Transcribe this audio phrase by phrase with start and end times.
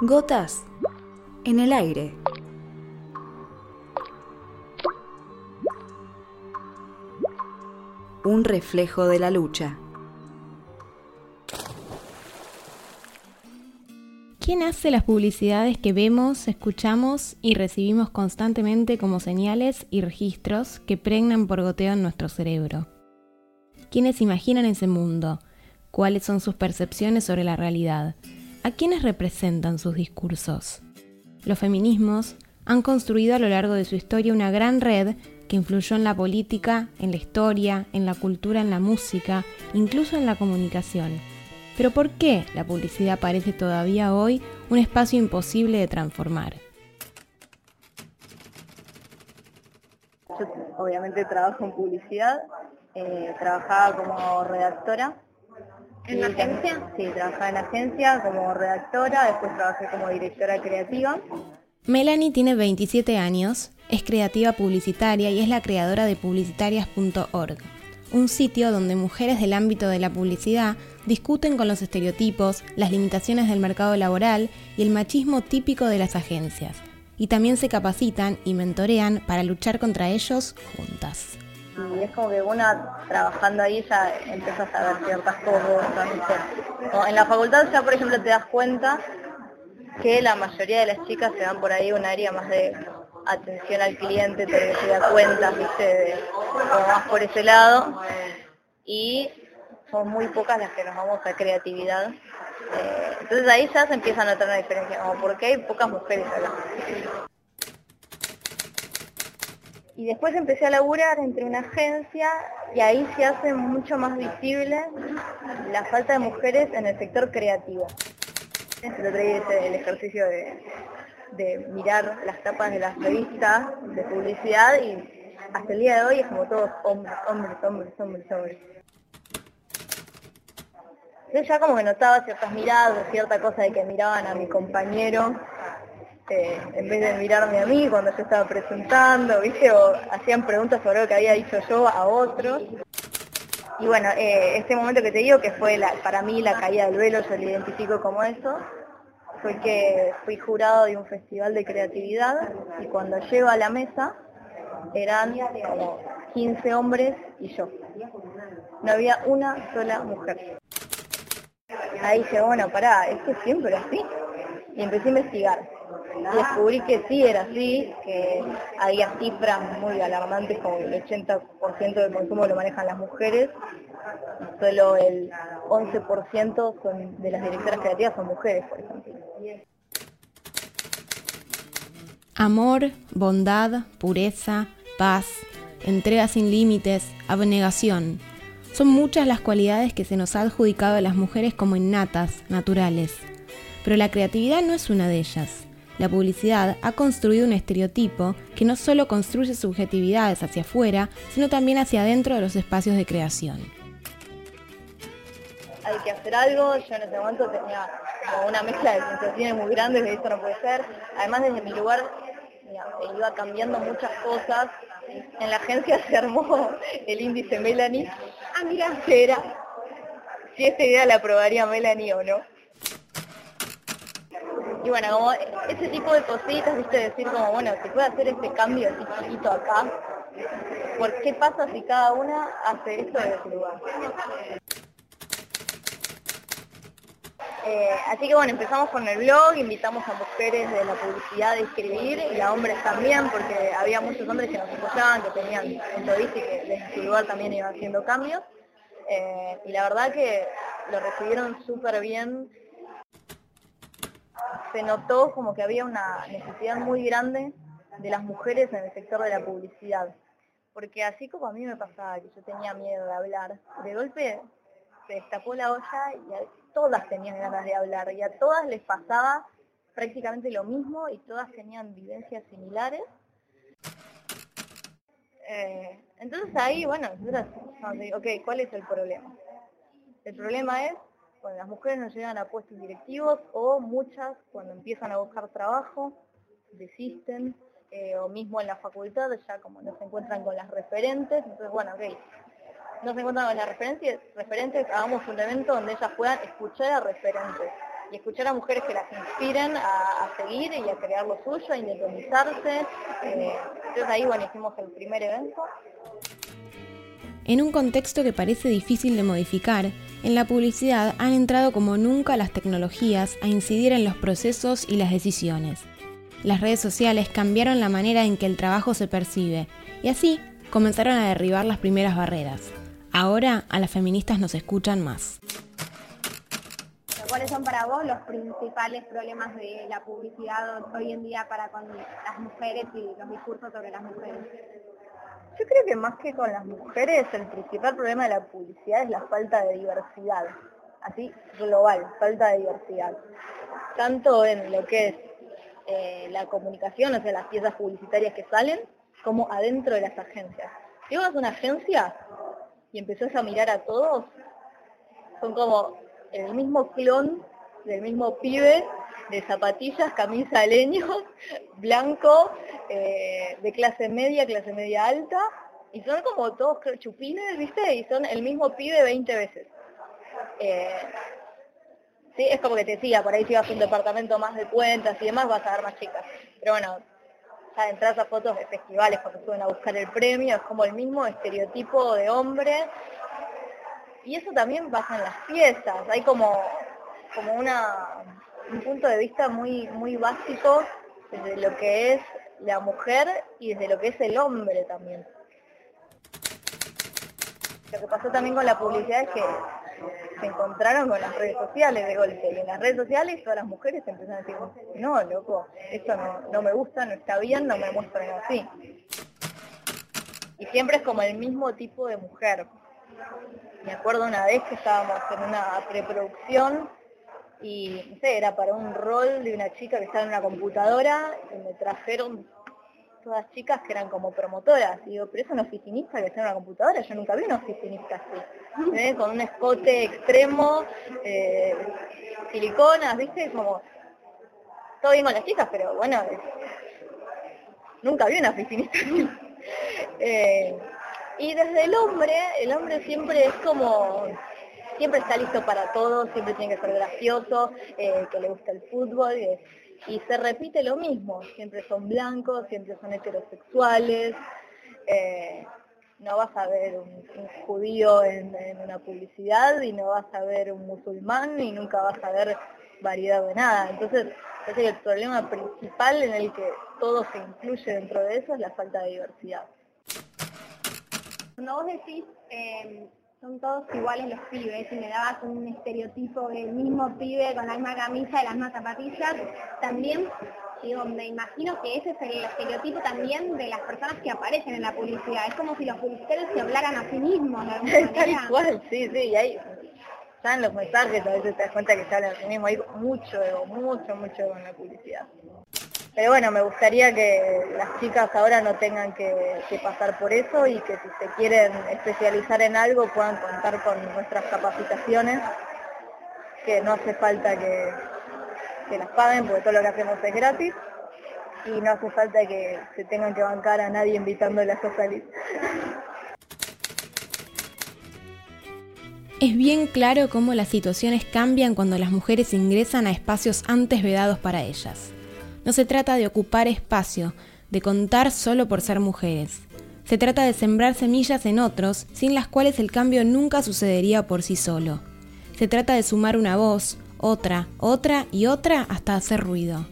[0.00, 0.64] Gotas
[1.44, 2.12] en el aire.
[8.24, 9.78] Un reflejo de la lucha.
[14.40, 20.96] ¿Quién hace las publicidades que vemos, escuchamos y recibimos constantemente como señales y registros que
[20.96, 22.88] pregnan por goteo en nuestro cerebro?
[23.90, 25.38] ¿Quiénes imaginan ese mundo?
[25.92, 28.16] ¿Cuáles son sus percepciones sobre la realidad?
[28.64, 30.82] ¿A quiénes representan sus discursos?
[31.44, 35.16] Los feminismos han construido a lo largo de su historia una gran red
[35.48, 39.42] que influyó en la política, en la historia, en la cultura, en la música,
[39.74, 41.20] incluso en la comunicación.
[41.76, 44.40] Pero ¿por qué la publicidad parece todavía hoy
[44.70, 46.54] un espacio imposible de transformar?
[50.38, 50.46] Yo
[50.78, 52.44] obviamente trabajo en publicidad,
[52.94, 55.16] eh, trabajaba como redactora
[56.06, 56.92] ¿En la agencia?
[56.96, 61.20] Sí, trabajaba en agencia como redactora, después trabajé como directora creativa.
[61.86, 67.58] Melanie tiene 27 años, es creativa publicitaria y es la creadora de publicitarias.org,
[68.12, 70.76] un sitio donde mujeres del ámbito de la publicidad
[71.06, 76.16] discuten con los estereotipos, las limitaciones del mercado laboral y el machismo típico de las
[76.16, 76.76] agencias,
[77.16, 81.38] y también se capacitan y mentorean para luchar contra ellos juntas
[82.02, 87.08] es como que una trabajando ahí ya empieza a saber ciertas cosas.
[87.08, 88.98] en la facultad ya por ejemplo te das cuenta
[90.00, 92.74] que la mayoría de las chicas se dan por ahí un área más de
[93.26, 96.14] atención al cliente, te se da cuenta, viste, de,
[96.86, 98.00] más por ese lado.
[98.84, 99.30] Y
[99.90, 102.10] son muy pocas las que nos vamos a creatividad.
[102.10, 106.26] Eh, entonces ahí ya se empieza a notar una diferencia, como porque hay pocas mujeres
[106.26, 107.26] acá.
[109.94, 112.28] Y después empecé a laburar entre una agencia
[112.74, 114.80] y ahí se hace mucho más visible
[115.70, 117.86] la falta de mujeres en el sector creativo.
[118.82, 120.58] El otro día el ejercicio de,
[121.70, 126.26] mirar las tapas de las revistas de publicidad y hasta el día de hoy es
[126.26, 128.58] como todos hombres, hombres, hombres, hombres, hombres.
[131.32, 135.34] Yo ya como que notaba ciertas miradas, cierta cosa de que miraban a mi compañero
[136.28, 139.70] en vez de mirarme a mí cuando yo estaba presentando, ¿viste?
[139.70, 142.62] O hacían preguntas sobre lo que había dicho yo a otros.
[143.80, 146.96] Y bueno, eh, este momento que te digo que fue para mí la caída del
[146.96, 148.58] velo, yo lo identifico como eso,
[149.40, 154.14] fue que fui jurado de un festival de creatividad y cuando llego a la mesa
[154.94, 155.98] eran como
[156.34, 157.68] 15 hombres y yo.
[158.82, 160.58] No había una sola mujer.
[162.02, 164.00] Ahí dije, bueno, pará, esto es siempre así.
[164.74, 165.71] Y empecé a investigar
[166.34, 168.42] descubrí que sí era así, que
[168.78, 173.50] había cifras muy alarmantes como el 80% del consumo lo manejan las mujeres,
[174.60, 175.30] solo el
[175.68, 179.12] 11% son, de las directoras creativas son mujeres, por ejemplo.
[182.34, 184.66] Amor, bondad, pureza,
[184.98, 185.26] paz,
[185.84, 188.20] entrega sin límites, abnegación.
[188.72, 193.14] Son muchas las cualidades que se nos ha adjudicado a las mujeres como innatas, naturales.
[193.84, 195.66] Pero la creatividad no es una de ellas.
[196.02, 201.78] La publicidad ha construido un estereotipo que no solo construye subjetividades hacia afuera, sino también
[201.78, 203.60] hacia adentro de los espacios de creación.
[205.84, 207.88] Hay que hacer algo, yo en ese momento tenía
[208.34, 210.84] como una mezcla de sensaciones muy grandes de esto no puede ser.
[211.16, 212.00] Además desde mi lugar
[213.16, 214.70] iba cambiando muchas cosas.
[215.38, 216.68] En la agencia se armó
[217.06, 218.10] el índice Melanie.
[218.56, 219.38] Ah, mira, era
[220.56, 222.51] si esta idea la aprobaría Melanie o no.
[224.84, 228.52] Y bueno, como ese tipo de cositas, viste, decir como, bueno, se puede hacer este
[228.52, 229.84] cambio así chiquito acá,
[230.98, 233.80] ¿por qué pasa si cada una hace esto desde su lugar?
[237.64, 241.58] Eh, así que bueno, empezamos con el blog, invitamos a mujeres de la publicidad a
[241.58, 246.12] escribir y a hombres también, porque había muchos hombres que nos escuchaban, que tenían punto
[246.12, 248.42] de y que desde su lugar también iban haciendo cambios.
[249.08, 250.48] Eh, y la verdad que
[250.90, 252.50] lo recibieron súper bien
[254.72, 257.52] se notó como que había una necesidad muy grande
[257.98, 260.14] de las mujeres en el sector de la publicidad.
[260.72, 264.40] Porque así como a mí me pasaba que yo tenía miedo de hablar, de golpe
[265.06, 269.46] se destapó la olla y todas tenían ganas de hablar y a todas les pasaba
[269.94, 273.02] prácticamente lo mismo y todas tenían vivencias similares.
[275.48, 277.46] Eh, entonces ahí, bueno, nosotros,
[278.14, 279.36] ok, ¿cuál es el problema?
[280.24, 280.94] El problema es
[281.42, 286.12] cuando las mujeres no llegan a puestos directivos o muchas cuando empiezan a buscar trabajo
[286.72, 287.54] desisten
[287.90, 291.70] eh, o mismo en la facultad ya como no se encuentran con las referentes, entonces
[291.70, 292.16] bueno, ok,
[293.02, 297.00] no se encuentran con las referencias, referentes, hagamos un evento donde ellas puedan escuchar a
[297.00, 297.70] referentes
[298.12, 301.76] y escuchar a mujeres que las inspiren a, seguir y a crear lo suyo, a
[301.76, 302.86] independizarse.
[303.24, 303.52] Eh,
[303.88, 305.62] entonces ahí, bueno, hicimos el primer evento.
[307.44, 309.86] En un contexto que parece difícil de modificar,
[310.22, 314.96] en la publicidad han entrado como nunca las tecnologías a incidir en los procesos y
[314.96, 315.80] las decisiones.
[316.42, 319.68] Las redes sociales cambiaron la manera en que el trabajo se percibe
[320.02, 320.40] y así
[320.70, 322.60] comenzaron a derribar las primeras barreras.
[323.12, 325.40] Ahora a las feministas nos escuchan más.
[327.28, 331.88] ¿Cuáles son para vos los principales problemas de la publicidad hoy en día para con
[331.88, 334.46] las mujeres y los discursos sobre las mujeres?
[335.58, 339.10] Yo creo que más que con las mujeres, el principal problema de la publicidad es
[339.10, 340.46] la falta de diversidad,
[341.02, 343.16] así global, falta de diversidad.
[343.96, 345.14] Tanto en lo que es
[345.86, 348.80] eh, la comunicación, o sea, las piezas publicitarias que salen,
[349.24, 350.70] como adentro de las agencias.
[351.08, 352.14] Si vas a una agencia
[352.92, 354.24] y empezás a mirar a todos,
[355.40, 355.98] son como
[356.32, 357.44] el mismo clon
[357.84, 358.84] del mismo pibe
[359.30, 361.06] de zapatillas, camisa de leño,
[361.76, 362.50] blanco,
[362.94, 365.38] eh, de clase media, clase media alta,
[365.92, 367.94] y son como todos chupines, ¿viste?
[367.94, 369.66] Y son el mismo pibe 20 veces.
[370.60, 371.00] Eh,
[372.36, 374.66] sí, es como que te decía, por ahí si vas a un departamento más de
[374.66, 376.22] cuentas y demás, vas a ver más chicas.
[376.60, 376.98] Pero bueno,
[377.76, 380.92] ya entras a fotos de festivales cuando suben a buscar el premio, es como el
[380.92, 382.90] mismo estereotipo de hombre.
[384.24, 386.62] Y eso también pasa en las fiestas, hay como,
[387.34, 388.22] como una,
[388.70, 390.84] un punto de vista muy, muy básico
[391.30, 392.20] desde lo que es
[392.64, 393.28] la mujer
[393.58, 395.26] y desde lo que es el hombre también.
[397.92, 399.42] Lo que pasó también con la publicidad es que
[400.40, 402.52] se encontraron con las redes sociales de golpe.
[402.52, 404.56] Y en las redes sociales todas las mujeres empezaron a decir,
[404.96, 408.66] no, loco, esto no, no me gusta, no está bien, no me muestran así.
[410.58, 412.66] Y siempre es como el mismo tipo de mujer.
[413.84, 416.88] Me acuerdo una vez que estábamos en una preproducción
[417.62, 421.36] y no sé, era para un rol de una chica que estaba en una computadora
[421.54, 422.46] y me trajeron
[423.22, 425.00] todas chicas que eran como promotoras.
[425.06, 427.56] Y digo, pero es una oficinista que está en una computadora, yo nunca vi una
[427.56, 428.96] oficinista así.
[428.96, 429.14] ¿eh?
[429.14, 430.84] Con un escote extremo,
[431.24, 431.74] eh,
[432.50, 433.50] siliconas, ¿viste?
[433.50, 433.80] Como,
[435.00, 436.20] todo bien con las chicas, pero bueno,
[438.02, 439.28] nunca vi una oficinista así.
[440.18, 440.76] Eh,
[441.38, 444.26] y desde el hombre, el hombre siempre es como
[444.98, 449.34] siempre está listo para todo, siempre tiene que ser gracioso, que le gusta el fútbol,
[450.06, 454.34] y se repite lo mismo, siempre son blancos, siempre son heterosexuales,
[455.06, 455.64] eh,
[456.18, 457.22] no vas a ver un,
[457.66, 462.30] judío en, una publicidad y no vas a ver un musulmán y nunca vas a
[462.30, 462.56] ver
[463.00, 463.90] variedad de nada.
[463.90, 464.28] Entonces,
[464.74, 466.68] que el problema principal en el que
[467.00, 469.66] todo se incluye dentro de eso es la falta de diversidad.
[471.54, 473.08] Cuando vos decís eh,
[473.42, 477.74] son todos iguales los pibes y me dabas un estereotipo del mismo pibe con la
[477.74, 479.34] misma camisa y las mismas zapatillas,
[479.80, 480.28] también
[480.80, 484.82] digo, me imagino que ese es el estereotipo también de las personas que aparecen en
[484.82, 485.48] la publicidad.
[485.48, 487.66] Es como si los publicitarios se hablaran a sí mismos.
[488.14, 489.58] Tal cual, sí, sí, y ahí
[490.44, 492.68] ya en los mensajes a veces te das cuenta que se hablan a sí mismos,
[492.68, 495.26] hay mucho ego, mucho, mucho ego en la publicidad.
[496.14, 499.32] Pero bueno, me gustaría que las chicas ahora no tengan que,
[499.82, 504.44] pasar por eso y que si se quieren especializar en algo puedan contar con nuestras
[504.44, 505.40] capacitaciones,
[506.66, 507.92] que no hace falta que,
[508.98, 510.74] las paguen porque todo lo que hacemos es gratis
[511.64, 515.24] y no hace falta que se tengan que bancar a nadie invitándolas a salir.
[519.40, 524.38] Es bien claro cómo las situaciones cambian cuando las mujeres ingresan a espacios antes vedados
[524.38, 525.14] para ellas.
[525.64, 527.34] No se trata de ocupar espacio,
[527.70, 529.62] de contar solo por ser mujeres.
[530.04, 534.42] Se trata de sembrar semillas en otros, sin las cuales el cambio nunca sucedería por
[534.42, 535.00] sí solo.
[535.56, 539.86] Se trata de sumar una voz, otra, otra y otra hasta hacer ruido.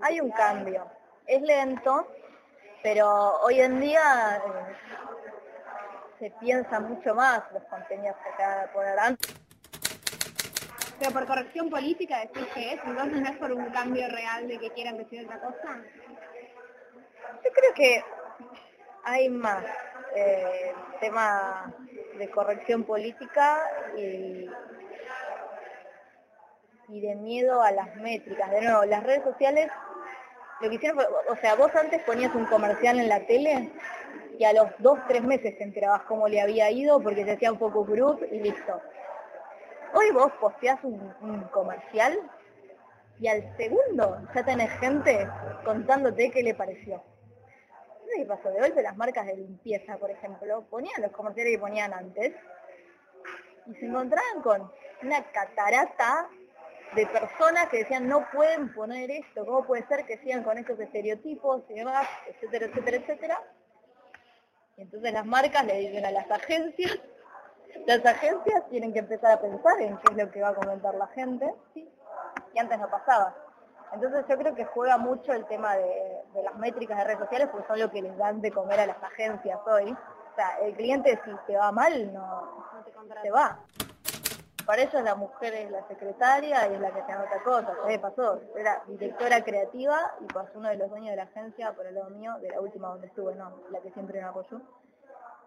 [0.00, 0.86] Hay un cambio.
[1.26, 2.06] Es lento,
[2.82, 4.76] pero hoy en día eh,
[6.20, 9.43] se piensa mucho más los contenidos que se van a poner antes.
[11.04, 14.58] Pero por corrección política decís que es, entonces no es por un cambio real de
[14.58, 15.82] que quieran decir otra cosa.
[17.44, 18.02] Yo creo que
[19.04, 19.62] hay más
[20.16, 21.74] eh, tema
[22.16, 23.60] de corrección política
[23.98, 24.48] y,
[26.88, 28.50] y de miedo a las métricas.
[28.50, 29.70] De nuevo, las redes sociales,
[30.62, 33.72] lo que hicieron fue, o sea, vos antes ponías un comercial en la tele
[34.38, 37.52] y a los dos, tres meses te enterabas cómo le había ido porque se hacía
[37.52, 38.80] un focus group y listo.
[39.96, 42.18] Hoy vos posteás un, comercial
[43.20, 45.28] y al segundo ya tenés gente
[45.64, 47.00] contándote qué le pareció.
[48.16, 48.50] ¿Qué pasó?
[48.50, 52.34] De golpe las marcas de limpieza, por ejemplo, ponían los comerciales que ponían antes
[53.66, 54.72] y se encontraban con
[55.02, 56.28] una catarata
[56.96, 60.78] de personas que decían no pueden poner esto, cómo puede ser que sigan con estos
[60.80, 63.42] estereotipos y demás, etcétera, etcétera, etcétera.
[64.76, 66.98] Y entonces las marcas le dicen a las agencias,
[67.86, 70.94] las agencias tienen que empezar a pensar en qué es lo que va a comentar
[70.94, 73.34] la gente, y antes no pasaba.
[73.92, 77.66] Entonces yo creo que juega mucho el tema de, las métricas de redes sociales porque
[77.68, 79.92] son lo que les dan de comer a las agencias hoy.
[79.92, 83.60] O sea, el cliente si te va mal no, no te, te va.
[84.66, 87.76] Para eso la mujer es la secretaria y es la que se anota cosas.
[87.86, 88.40] ¿Qué pasó?
[88.56, 92.10] Era directora creativa y pasó uno de los dueños de la agencia por el lado
[92.10, 94.60] mío, de la última donde estuve, no, la que siempre me apoyó.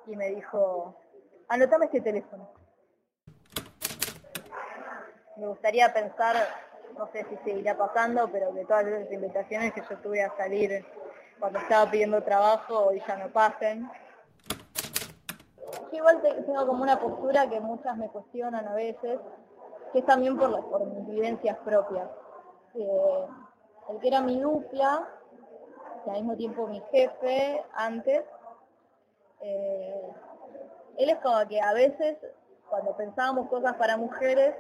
[0.05, 0.95] Y me dijo,
[1.49, 2.49] anotame este teléfono.
[5.37, 6.35] Me gustaría pensar,
[6.97, 10.85] no sé si seguirá pasando, pero que todas esas invitaciones que yo tuve a salir
[11.39, 13.87] cuando estaba pidiendo trabajo hoy ya no pasen
[15.91, 19.19] yo igual tengo como una postura que muchas me cuestionan a veces,
[19.91, 20.63] que es también por, las,
[20.93, 22.07] mis vivencias propias.
[22.75, 23.25] Eh,
[23.89, 25.07] el que era mi dupla,
[26.05, 28.23] y al mismo tiempo mi jefe antes,
[29.41, 30.01] eh,
[30.97, 32.17] él es como que a veces
[32.69, 34.55] cuando pensábamos cosas para mujeres,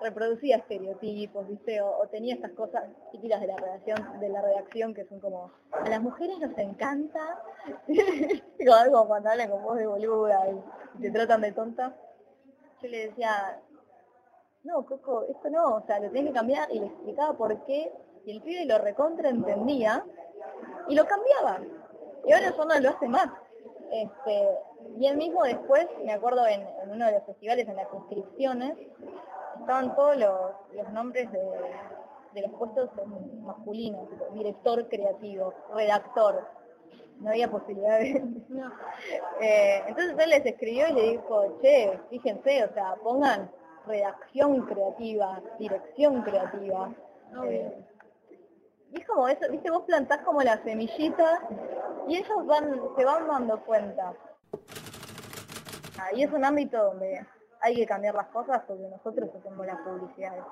[0.00, 1.80] reproducía estereotipos, ¿viste?
[1.82, 5.88] O, tenía estas cosas típicas de la redacción, de la redacción que son como, a
[5.88, 7.42] las mujeres nos encanta,
[8.58, 10.48] como algo cuando hablan con voz de boluda
[10.98, 11.94] y te tratan de tonta.
[12.82, 13.60] Yo le decía,
[14.64, 17.92] no, Coco, esto no, o sea, lo tenés que cambiar y le explicaba por qué,
[18.24, 20.04] y el pibe lo recontra entendía
[20.88, 21.60] y lo cambiaba.
[22.26, 23.28] Y ahora eso no lo hace más.
[23.90, 24.48] Este,
[24.98, 28.76] y él mismo después, me acuerdo en, en uno de los festivales, en las inscripciones,
[29.60, 31.40] estaban todos los, los nombres de,
[32.34, 32.90] de, los puestos
[33.42, 36.46] masculinos, director creativo, redactor.
[37.20, 38.20] No había posibilidad de...
[38.48, 38.72] No.
[39.40, 43.50] Eh, entonces él les escribió y le dijo, che, fíjense, o sea, pongan
[43.86, 46.92] redacción creativa, dirección creativa.
[47.44, 47.84] Eh,
[48.92, 51.40] y es como eso, viste, vos plantás como la semillita
[52.08, 54.14] y ellos van, se van dando cuenta.
[55.98, 57.26] Ah, y es un ámbito donde
[57.60, 60.44] hay que cambiar las cosas porque nosotros hacemos las publicidades.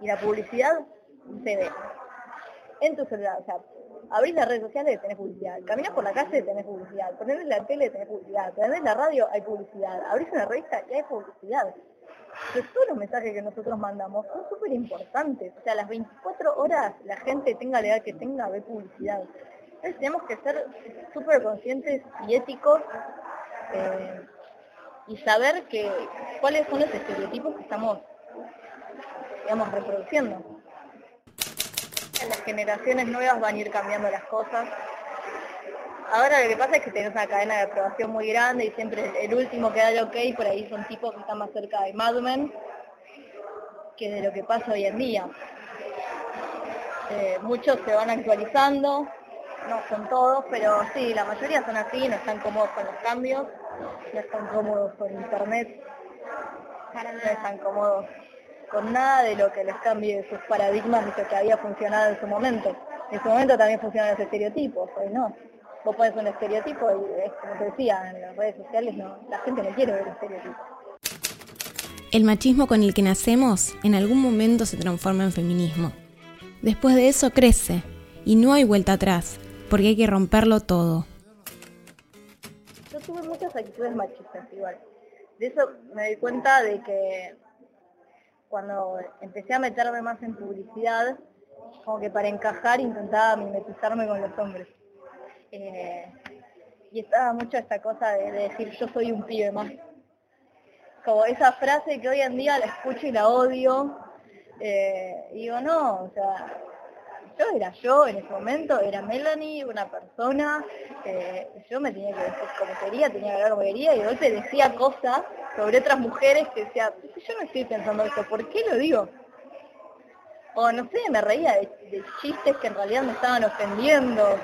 [0.00, 0.80] Y la publicidad
[1.44, 1.70] se ve
[2.80, 3.38] en tu celular.
[3.40, 3.56] O sea,
[4.10, 5.58] abrís las redes sociales, tenés publicidad.
[5.64, 7.16] Caminas por la calle, tenés publicidad.
[7.18, 8.52] Ponés la tele, tenés publicidad.
[8.54, 10.04] Ponés la radio, hay publicidad.
[10.10, 11.74] Abrís una revista y hay publicidad.
[12.54, 15.52] Pero todos los mensajes que nosotros mandamos son súper importantes.
[15.58, 19.22] O sea, las 24 horas la gente tenga la edad que tenga, ve publicidad.
[19.76, 20.66] Entonces tenemos que ser
[21.14, 22.82] súper conscientes y éticos
[25.06, 25.90] y saber que
[26.40, 27.98] cuáles son los estereotipos que estamos,
[29.42, 30.60] digamos, reproduciendo.
[32.28, 34.68] Las generaciones nuevas van a ir cambiando las cosas.
[36.12, 39.12] Ahora lo que pasa es que tenés una cadena de aprobación muy grande y siempre
[39.24, 41.92] el último que da el ok, por ahí son tipos que están más cerca de
[41.92, 42.52] Mad Men
[43.96, 45.28] que de lo que pasa hoy en día.
[47.10, 49.08] Eh, muchos se van actualizando,
[49.68, 53.46] no son todos, pero sí, la mayoría son así, no están cómodos con los cambios
[54.12, 55.82] no están cómodos con internet,
[56.94, 58.06] no están cómodos
[58.70, 62.20] con nada de lo que les cambie sus paradigmas de lo que había funcionado en
[62.20, 62.76] su momento.
[63.10, 65.34] En su momento también funcionan los estereotipos, hoy no.
[65.84, 69.38] Vos pones un estereotipo y es como te decía, en las redes sociales no, la
[69.40, 70.56] gente no quiere ver estereotipos.
[72.12, 75.92] El machismo con el que nacemos en algún momento se transforma en feminismo.
[76.60, 77.82] Después de eso crece
[78.24, 79.40] y no hay vuelta atrás,
[79.70, 81.06] porque hay que romperlo todo
[83.00, 84.78] tuve muchas actitudes machistas igual.
[85.38, 87.36] De eso me di cuenta de que
[88.48, 91.18] cuando empecé a meterme más en publicidad,
[91.84, 94.68] como que para encajar intentaba mimetizarme con los hombres.
[95.52, 96.12] Eh,
[96.92, 99.70] y estaba mucho esta cosa de, de, decir yo soy un pibe más.
[101.04, 103.96] Como esa frase que hoy en día la escucho y la odio.
[104.60, 106.62] Eh, digo, no, o sea,
[107.38, 110.64] yo era yo en ese momento, era Melanie, una persona,
[111.04, 114.06] eh, yo me tenía que decir como quería, tenía que hablar como quería, y de
[114.06, 115.22] golpe decía cosas
[115.56, 119.08] sobre otras mujeres que decía, yo no estoy pensando esto, ¿por qué lo digo?
[120.54, 124.38] O no sé, me reía de, de chistes que en realidad me estaban ofendiendo.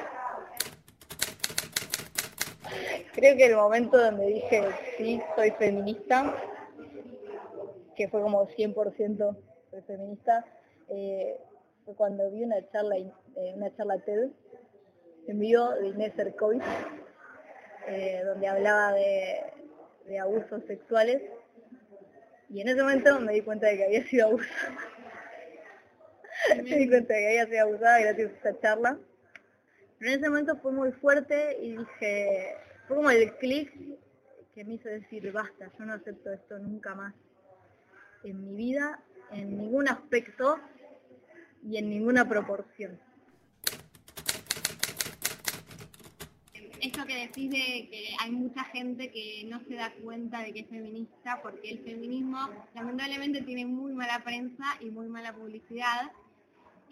[3.13, 4.65] Creo que el momento donde dije,
[4.99, 6.35] sí, soy feminista,
[7.97, 9.37] que fue como 100%
[9.71, 10.45] soy feminista,
[10.89, 11.39] eh,
[11.87, 14.29] fue cuando vi una charla, eh, una charla TED
[15.29, 16.63] en vivo de Inés Erkovich,
[17.87, 19.45] eh, donde hablaba de,
[20.07, 21.23] de, abusos sexuales
[22.51, 24.77] y en ese momento me di cuenta de que había sido abusada.
[26.57, 28.99] me di cuenta de que había sido abusada gracias a esa charla.
[29.99, 32.57] Pero en ese momento fue muy fuerte y dije,
[32.89, 33.73] fue como el clic
[34.55, 37.15] que me hizo decir, basta, yo no acepto esto nunca más
[38.25, 39.01] en mi vida,
[39.31, 40.59] en ningún aspecto
[41.69, 42.99] y en ninguna proporción.
[46.81, 50.61] Esto que decís de que hay mucha gente que no se da cuenta de que
[50.61, 52.39] es feminista porque el feminismo
[52.75, 56.13] lamentablemente tiene muy mala prensa y muy mala publicidad.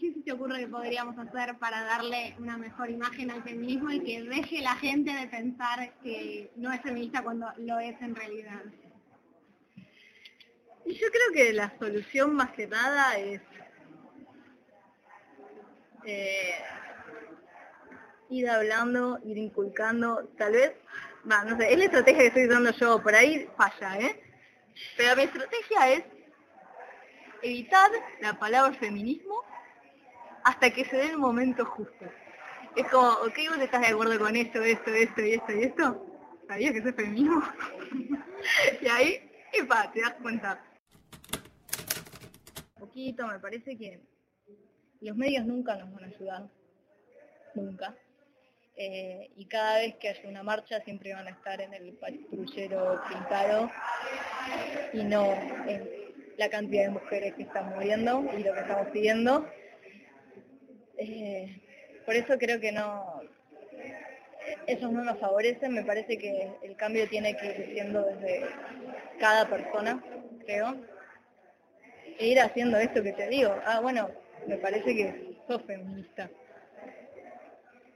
[0.00, 4.00] ¿Qué se te ocurre que podríamos hacer para darle una mejor imagen al feminismo y
[4.00, 8.62] que deje la gente de pensar que no es feminista cuando lo es en realidad?
[10.86, 13.40] Yo creo que la solución más que nada es
[16.06, 16.54] eh,
[18.30, 20.72] ir hablando, ir inculcando, tal vez,
[21.30, 24.20] va, no sé, es la estrategia que estoy usando yo, por ahí falla, ¿eh?
[24.96, 26.04] Pero mi estrategia es
[27.42, 29.42] evitar la palabra feminismo
[30.44, 32.06] hasta que se dé el momento justo.
[32.76, 36.06] Es como, ok, vos estás de acuerdo con esto, esto, esto y esto y esto.
[36.48, 37.42] ¿Sabías que es feminismo?
[38.82, 40.62] y ahí, epa, te das cuenta.
[42.74, 44.13] Un poquito, me parece que
[45.04, 46.42] los medios nunca nos van a ayudar.
[47.54, 47.94] Nunca.
[48.76, 53.00] Eh, y cada vez que haya una marcha siempre van a estar en el patrullero
[53.08, 53.70] pintado
[54.92, 55.32] y no
[55.68, 55.88] en
[56.36, 59.48] la cantidad de mujeres que están muriendo y lo que estamos pidiendo.
[60.98, 61.60] Eh,
[62.04, 63.22] por eso creo que no,
[64.66, 68.46] esos no nos favorecen, me parece que el cambio tiene que ir siendo desde
[69.20, 70.02] cada persona,
[70.44, 70.76] creo.
[72.18, 73.54] E ir haciendo esto que te digo.
[73.64, 74.10] Ah, bueno,
[74.46, 76.30] me parece que sos feminista.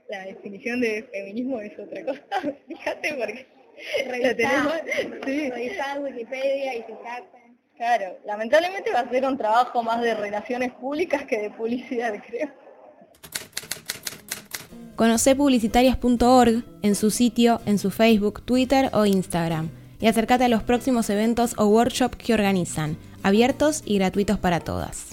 [0.09, 2.23] La definición de feminismo es otra cosa,
[2.67, 3.47] fíjate porque
[4.19, 4.73] la tenemos,
[5.25, 5.49] sí.
[5.49, 7.39] Revisar Wikipedia y fijarte.
[7.77, 12.49] Claro, lamentablemente va a ser un trabajo más de relaciones públicas que de publicidad, creo.
[14.95, 19.69] Conoce publicitarias.org en su sitio, en su Facebook, Twitter o Instagram
[20.01, 25.08] y acércate a los próximos eventos o workshops que organizan, abiertos y gratuitos para todas.